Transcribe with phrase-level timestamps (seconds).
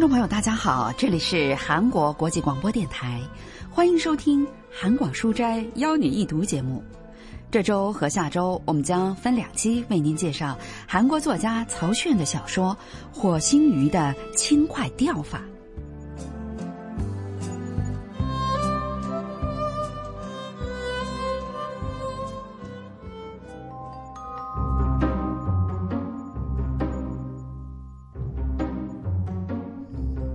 [0.00, 3.20] 听众朋友，大家好，这里是韩国国际广播电台，
[3.70, 6.82] 欢迎收听《韩广书斋邀你一读》节目。
[7.50, 10.56] 这周和下周，我们将分两期为您介绍
[10.88, 12.74] 韩国作家曹炫的小说
[13.14, 15.38] 《火星鱼的轻快钓法》。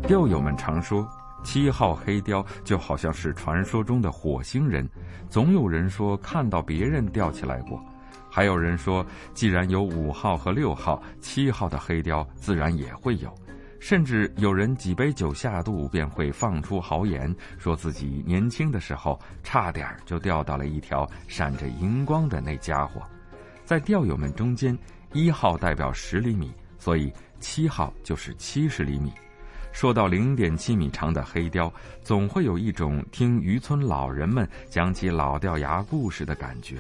[0.07, 1.07] 钓友们常说，
[1.43, 4.87] 七号黑雕就好像是传说中的火星人。
[5.31, 7.83] 总有人说看到别人钓起来过，
[8.29, 13.33] 还有人说，既然有五号和六号，七号的黑雕自然也会有。
[13.79, 23.01] 甚至有人几杯酒下肚，便会放出豪言，说自己年轻的时候差点就钓到了一条闪着荧光的那家伙。
[23.63, 24.77] 在钓友们中间，
[25.13, 29.11] 一号代表十厘米，所以七号就是七十厘米。
[29.75, 36.77] 说到零点七米长的黑雕，总会有一种听渔村老人们讲起老掉牙故事的感觉。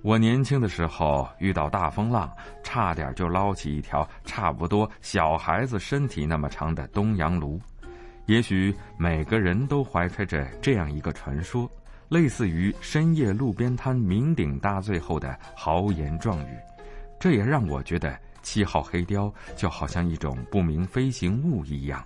[0.00, 2.30] 我年轻的时候遇到大风浪，
[2.62, 7.60] 差点就捞起一条差不多小孩子身体那么长的东洋鲈。
[8.26, 11.68] 也许每个人都怀揣着这样一个传说，
[12.10, 16.56] 类似于深夜路边摊酩酊大醉后的豪言壮语。
[17.18, 22.00] 这也让我觉得七号黑雕就好像一种不明飞行物一样。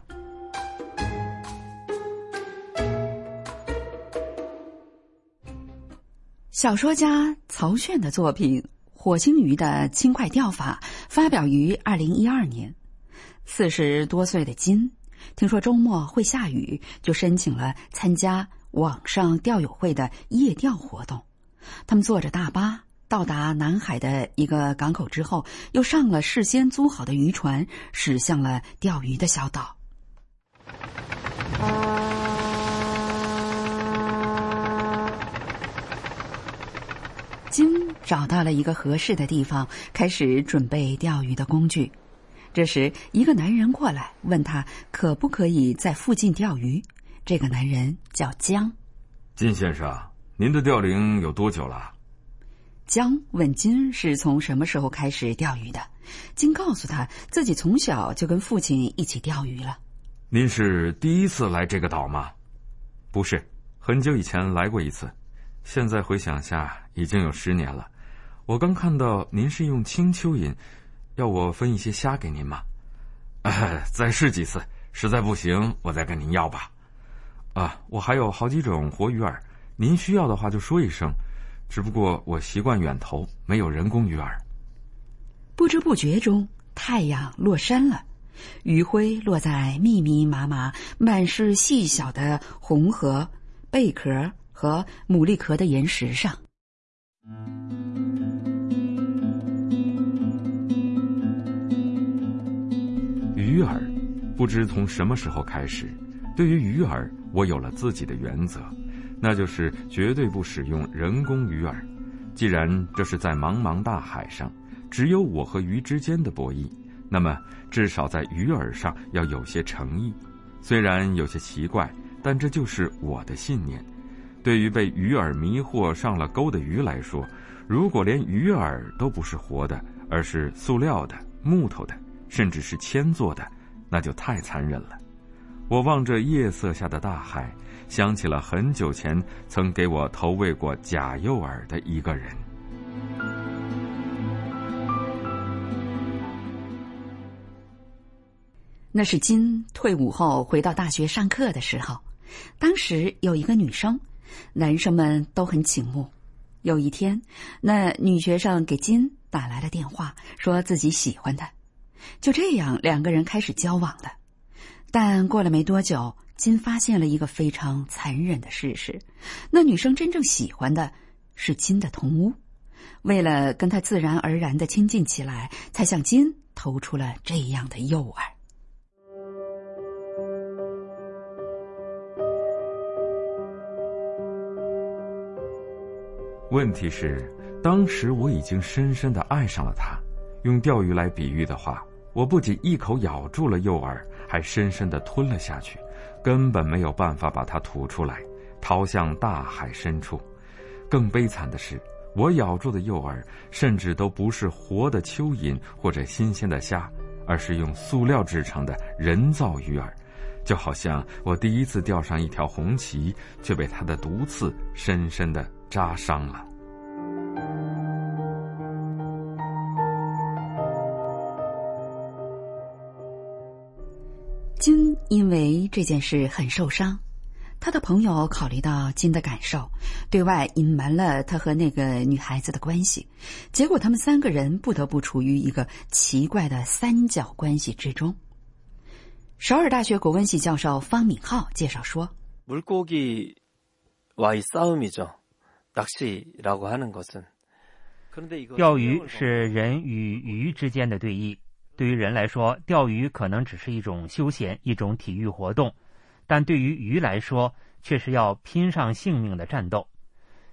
[6.55, 12.72] 小说家曹炫的作品《火星鱼的轻快钓法》发表于二零一二年。
[13.44, 14.92] 四十多岁的金
[15.34, 21.20] 听说周末会下雨，就申请了参加网上钓友会的夜钓活动。
[21.88, 29.76] 他们坐着大巴到达南海的一个港口之后，又上了事先租好的渔船，驶向了钓鱼的小岛。
[37.54, 41.88] 金找到了一个合适的地方，开始准备钓鱼的工具。
[42.53, 46.82] 这时，一个男人过来问他可不可以在附近钓鱼。
[47.25, 48.72] 这个男人叫江。
[49.37, 49.97] 金先生，
[50.37, 51.92] 您的钓龄有多久了？
[52.88, 55.81] 江问金是从什么时候开始钓鱼的。
[56.34, 59.78] 金告诉他自己从小就跟父亲一起钓鱼了。
[60.28, 62.32] 您是第一次来这个岛吗？
[63.12, 63.48] 不是，
[63.78, 65.09] 很久以前来过一次。
[65.64, 67.88] 现在回想下，已经有十年了。
[68.47, 70.54] 我刚看到您是用青蚯蚓，
[71.16, 72.62] 要我分一些虾给您吗？
[73.91, 76.70] 再试几次，实在不行，我再跟您要吧。
[77.54, 79.34] 啊，我还有好几种活鱼饵，
[79.76, 81.10] 您需要的话就说一声。
[81.69, 84.28] 只不过我习惯远投，没有人工鱼饵。
[85.56, 88.04] 不知不觉中，太阳落山了，
[88.64, 93.26] 余晖落在密密麻麻、满是细小的红河
[93.70, 94.30] 贝壳。
[94.54, 96.32] 和牡蛎壳的岩石上，
[103.34, 103.81] 鱼饵，
[104.37, 105.92] 不知从什么时候开始，
[106.37, 108.60] 对于鱼饵，我有了自己的原则，
[109.20, 111.75] 那就是绝对不使用人工鱼饵。
[112.32, 114.50] 既然这是在茫茫大海上，
[114.88, 116.71] 只有我和鱼之间的博弈，
[117.09, 117.36] 那么
[117.72, 120.15] 至少在鱼饵上要有些诚意。
[120.60, 121.92] 虽然有些奇怪，
[122.22, 123.84] 但这就是我的信念。
[124.44, 127.27] 对于被鱼饵迷惑上了钩的鱼来说，
[127.66, 131.97] 如果连鱼饵都不是活的，而是塑料的、木头的，
[132.28, 133.43] 甚至是铅做的，
[133.88, 134.99] 那就太残忍了。
[135.69, 137.50] 我望着夜色下的大海，
[137.88, 142.31] 想起了很久前曾给我投喂过假诱饵的一个人。
[148.93, 151.99] 那是金退伍后回到大学上课的时候，
[152.59, 153.99] 当时有一个女生。
[154.53, 156.10] 男生们都很醒目。
[156.63, 157.21] 有一天，
[157.60, 161.51] 那女学生给金打来了电话，说自己喜欢他。
[162.21, 164.13] 就这样，两个人开始交往了。
[164.91, 169.01] 但过了没多久，金发现了一个非常残忍的事实：
[169.51, 170.92] 那女生真正喜欢的
[171.34, 172.33] 是金的同屋。
[173.03, 178.22] 为了跟他自然而然的亲近起来，才向金投出了这样的诱饵。
[186.54, 187.28] 问题是，
[187.65, 189.98] 当时我已经深深的爱上了他。
[190.45, 195.80] 用钓鱼来比喻的话，我不仅一口咬住了诱饵，还深深的吞了下去，
[196.22, 198.22] 根本没有办法把它吐出来，
[198.60, 200.21] 逃向大海深处。
[200.89, 201.77] 更悲惨的是，
[202.15, 203.21] 我咬住的诱饵
[203.51, 206.89] 甚至都不是活的蚯蚓或者新鲜的虾，
[207.27, 209.91] 而是用塑料制成的人造鱼饵，
[210.45, 213.12] 就好像我第一次钓上一条红旗，
[213.42, 216.46] 却被它的毒刺深深的扎伤了。
[224.59, 226.99] 金因为这件事很受伤，
[227.61, 229.70] 他的朋友考虑到金的感受，
[230.09, 233.08] 对外隐瞒了他和那个女孩子的关系，
[233.53, 238.14] 结果他们三个人不得不处于一个奇怪的三角关系之中。
[239.37, 242.09] 首尔大学国文系教授方敏浩介绍说：“
[242.46, 245.22] 물고기와의싸움이죠낚시라고하는것은
[248.56, 251.36] 钓鱼是人与鱼之间的对弈。
[251.76, 255.74] 对于人来说，钓鱼可能只是一种休闲、一种体育活动，
[256.28, 259.88] 但对于鱼来说，却是要拼上性命的战斗。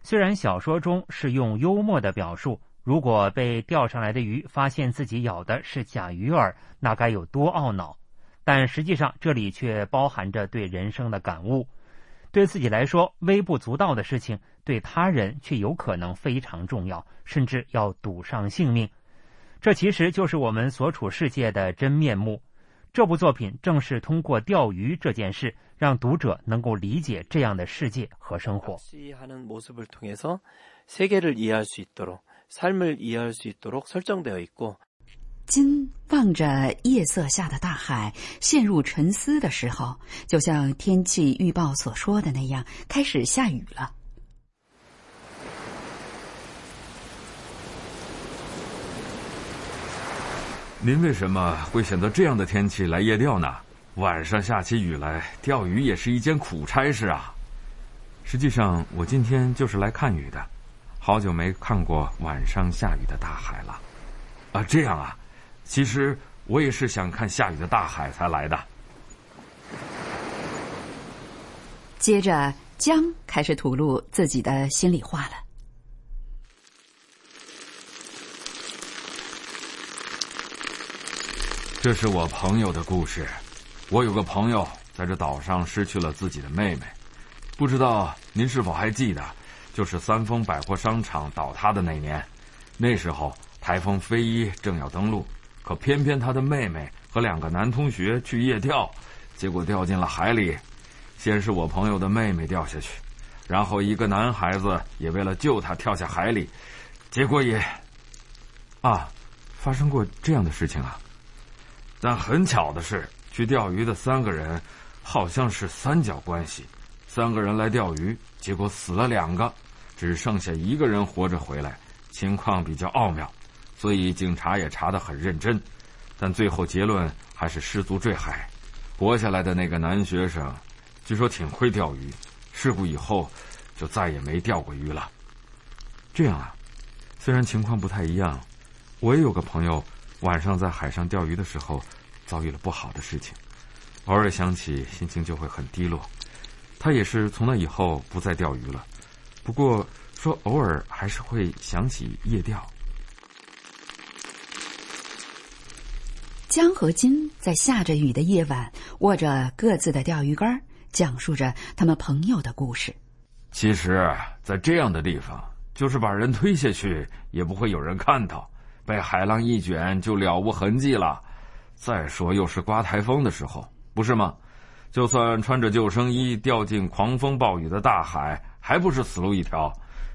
[0.01, 7.95] 虽然小说中是用幽默的表述，如果被钓上来的鱼发现自己咬的是假鱼饵，那该有多懊恼！
[8.43, 11.67] 但实际上，这里却包含着对人生的感悟。
[12.31, 18.89] 对自己来说微不足道的事情，对他人却有可能非常重要，甚至要赌上性命。
[19.59, 22.41] 这其实就是我们所处世界的真面目。
[22.93, 28.77] 这部作品正是通过钓鱼这件事，让读者能够理解这样的世界和生活。
[35.47, 39.97] 金望着夜色下的大海，陷入沉思的时候，
[40.27, 43.93] 就像天气预报所说的那样，开始下雨了。
[50.83, 53.55] 您为什么会选择这样的天气来夜钓呢？
[53.95, 57.31] 晚上下起雨来，钓鱼也是一件苦差事啊。
[58.23, 60.43] 实际上，我今天就是来看雨的，
[60.97, 63.79] 好久没看过晚上下雨的大海了。
[64.53, 65.15] 啊，这样啊。
[65.65, 66.17] 其实
[66.47, 68.59] 我也是想看下雨的大海才来的。
[71.99, 75.33] 接着，江开始吐露自己的心里话了。
[81.81, 83.25] 这是我朋友的故事。
[83.89, 86.81] 我有个朋友在这岛上失去了自己的妹妹，
[87.57, 89.25] 不知道您是否还记得，
[89.73, 92.23] 就是三丰百货商场倒塌的那年，
[92.77, 95.25] 那时候台风飞一正要登陆。
[95.63, 98.87] 可偏偏他的妹妹和两个男同学去夜钓，
[99.35, 100.55] 结果掉进了海里。
[101.17, 102.89] 先是我朋友的妹妹掉下去，
[103.47, 106.47] 然后一个男孩子也为了救她跳下海里，
[107.09, 107.59] 结果也……
[108.81, 109.09] 啊，
[109.59, 110.99] 发生过这样的事情啊！
[112.01, 114.59] 但很巧的是，去钓鱼的三个人
[115.03, 116.65] 好像是三角关系，
[117.07, 119.53] 三个人来钓鱼，结果死了两个，
[119.95, 121.77] 只剩下一个人活着回来，
[122.09, 123.31] 情况比较奥妙。
[123.77, 125.61] 所以警察也查得很认真，
[126.17, 128.49] 但最后结论还是失足坠海。
[128.97, 130.53] 活下来的那个男学生，
[131.05, 132.11] 据说挺会钓鱼，
[132.51, 133.29] 事故以后
[133.75, 135.09] 就再也没钓过鱼了。
[136.13, 136.53] 这样啊，
[137.19, 138.39] 虽然情况不太一样，
[138.99, 139.83] 我也有个朋友
[140.21, 141.81] 晚上在海上钓鱼的时候
[142.25, 143.33] 遭遇了不好的事情，
[144.05, 146.01] 偶尔想起心情就会很低落。
[146.79, 148.85] 他也是从那以后不再钓鱼了，
[149.43, 149.85] 不过
[150.17, 152.65] 说偶尔还是会想起夜钓。
[156.49, 162.93] 江和金在下着雨的夜晚，握着各自的钓鱼竿，讲述着他们朋友的故事。
[163.51, 165.41] 其实，在这样的地方，
[165.73, 168.50] 就是把人推下去，也不会有人看到，
[168.85, 171.21] 被海浪一卷就了无痕迹了。
[171.75, 174.33] 再说，又是刮台风的时候，不是吗？
[174.91, 179.71] 就算穿着救生衣掉进狂风暴雨的大海，还不是死路一条？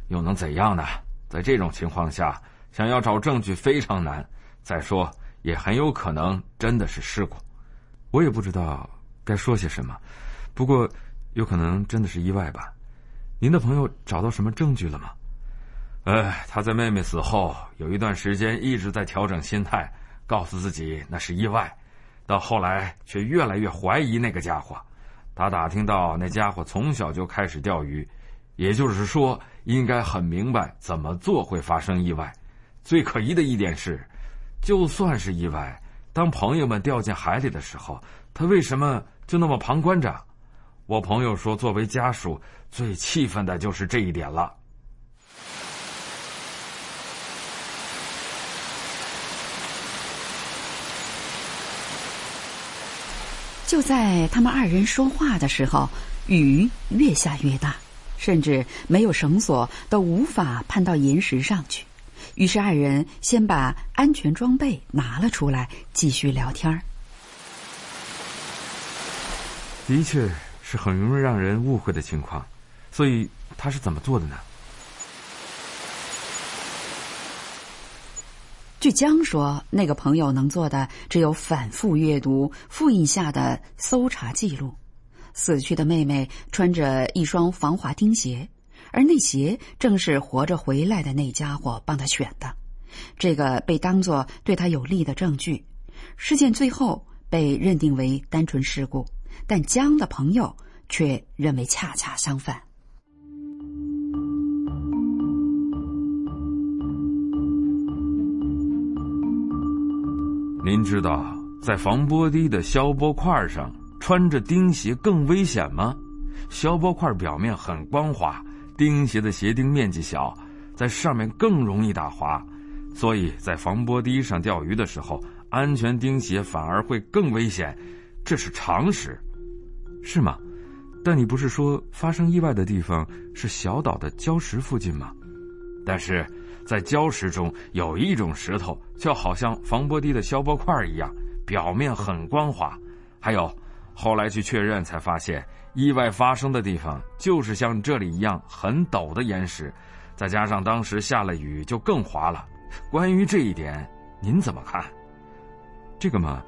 [0.08, 0.85] 又能怎样呢？
[1.28, 2.40] 在这种情况下，
[2.73, 4.26] 想要找证据非常难。
[4.62, 5.11] 再说。
[5.42, 7.37] 也很有可能真的是事故，
[8.11, 8.90] 我也不知道
[9.23, 9.96] 该说些什么。
[10.54, 10.88] 不过，
[11.35, 12.73] 有可能真的是意外吧？
[13.38, 15.11] 您的朋友找到什么证据了吗？
[16.07, 19.93] 哎，他在妹妹死后有一段时间一直在调整心态，
[20.25, 21.77] 告诉自己那是意外，
[22.27, 24.81] 到后来却越来越怀疑那个家伙。
[25.35, 28.09] 他打听到那家伙从小就开始钓鱼，
[28.55, 32.33] 也就是说，应该很明白怎么做会发生意外。
[32.85, 34.01] 最可疑的一点是。
[34.63, 35.83] 就算是意外，
[36.13, 38.01] 当朋友们掉进海里的时候，
[38.33, 40.15] 他为什么就那么旁观着？
[40.87, 44.55] 我朋友说，作为家属，最气愤的就是这一点了。
[53.66, 55.88] 就在他们二人说话的时候，
[56.28, 57.75] 雨越下越大，
[58.16, 61.85] 甚至没有绳索都无法攀到岩石上去。
[62.37, 66.80] 于是二人先把安全装备拿了出来，继续聊天儿。
[69.88, 70.28] 的确
[70.62, 72.44] 是很容易让人误会的情况。
[72.92, 74.37] 所以他是怎么做的呢？
[78.87, 84.73] 据江说，那个朋友能做的只有反复阅读复印下的搜查记录。
[85.35, 88.49] 死去的妹妹穿着一双防滑钉鞋，
[88.93, 92.55] 而那鞋正是活着回来的那家伙帮他选的。
[93.19, 95.64] 这个被当作对他有利的证据。
[96.16, 99.05] 事件最后被认定为单纯事故，
[99.49, 100.57] 但江的朋友
[100.88, 102.62] 却认为恰恰相反。
[110.66, 111.25] 您知道，
[111.62, 115.94] 在防波堤的消波块上穿着钉鞋更危险吗？
[116.50, 118.44] 消波块表面很光滑，
[118.76, 120.37] 钉鞋的鞋钉面积小，
[120.75, 122.44] 在上面更容易打滑，
[122.96, 127.73] 所以在防波堤上钓鱼的时候，安全钉鞋反而会更危险，
[128.25, 129.16] 这是常识，
[130.02, 130.37] 是吗？
[131.04, 135.12] 但你不是说发生意外的地方是小岛的礁石附近吗？
[135.87, 136.26] 但是。
[136.66, 141.08] 在礁石中有一种石头，就好像防波堤的消波块一样，
[141.46, 142.76] 表面很光滑。
[143.20, 143.50] 还有，
[143.94, 145.42] 后来去确认才发现，
[145.75, 149.73] 意外发生的地方就是像这里一样很陡的岩石，
[150.16, 152.44] 再加上当时下了雨，就更滑了。
[152.90, 153.88] 关于这一点，
[154.20, 154.85] 您怎么看？
[155.99, 156.42] 这个嘛，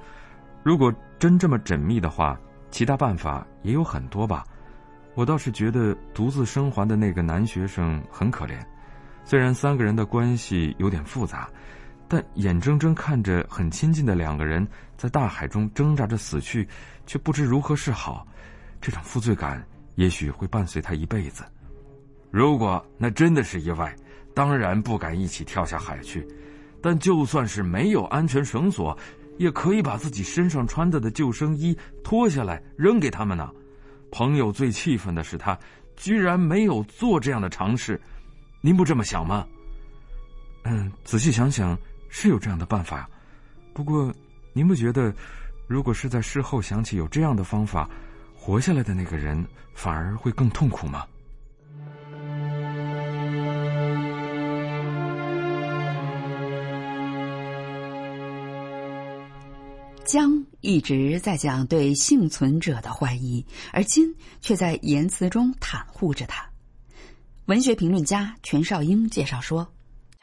[0.63, 2.39] 如果真这么缜密的话，
[2.71, 4.45] 其他办法也有很多吧。
[5.15, 8.59] 我倒是觉得独自生还的那个男学生很可怜。
[9.29, 11.51] 虽然三个人的关系有点复杂，
[12.09, 14.67] 但眼睁睁看着很亲近的两个人
[14.97, 16.67] 在大海中挣扎着死去，
[17.07, 18.27] 却不知如何是好，
[18.81, 19.63] 这种负罪感
[19.97, 21.45] 也许会伴随他一辈子。
[22.31, 23.95] 如果那真的是意外，
[24.33, 26.27] 当然不敢一起跳下海去。
[26.81, 28.97] 但就算是没有安全绳索，
[29.37, 33.51] 也可以把自己身上穿着的救生衣脱下来扔给他们呢。
[34.11, 35.59] 朋友最气愤的是他
[35.97, 38.01] 居然没有做这样的尝试。
[38.61, 39.47] 您不这么想吗？
[40.65, 43.09] 嗯，仔细想想，是有这样的办法。
[43.73, 44.13] 不过，
[44.53, 45.15] 您不觉得，
[45.67, 47.89] 如果是在事后想起有这样的方法，
[48.35, 51.07] 活下来的那个人反而会更痛苦吗？
[60.05, 66.48] 江一直在讲对幸存者的怀疑，而金却在言辞中袒护着他。
[67.48, 69.68] 文学评论家全少英介绍说：“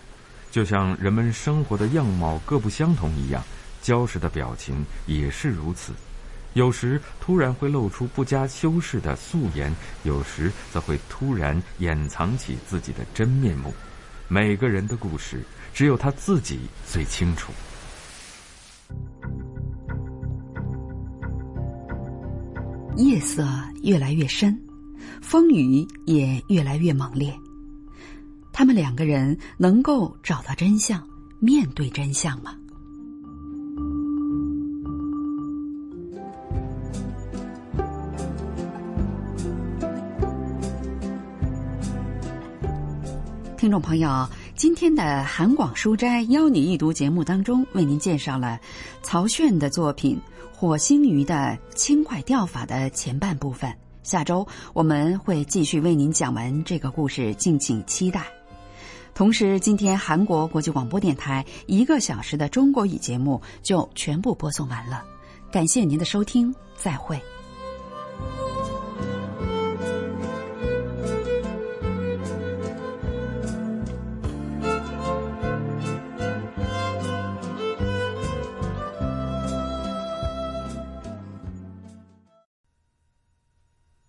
[0.50, 3.40] 就像人们生活的样貌各不相同一样。
[3.87, 5.93] 礁石的表情也是如此，
[6.55, 13.73] 有时突然会露出不加修饰的素颜，有时则会突然掩藏起自己的真面目。
[14.27, 15.41] 每个人的故事，
[15.73, 17.53] 只有他自己最清楚。
[22.97, 23.47] 夜色
[23.83, 24.59] 越来越深，
[25.21, 27.33] 风雨也越来越猛烈。
[28.51, 31.01] 他们两个人能够找到真相，
[31.39, 32.53] 面对真相吗？
[43.67, 48.57] 听众朋友，今天的韩广书斋邀你一读节目当中，为您介绍了
[49.03, 50.17] 曹炫的作品
[50.57, 53.69] 《火星鱼》的轻快钓法的前半部分。
[54.03, 58.23] 下周我们会继续为您讲完这个故事，敬请期待。
[59.13, 65.03] 同时，今天韩国国际广播电台一个小时的中国语节目就全部播送完了，
[65.51, 67.21] 感谢您的收听，再会。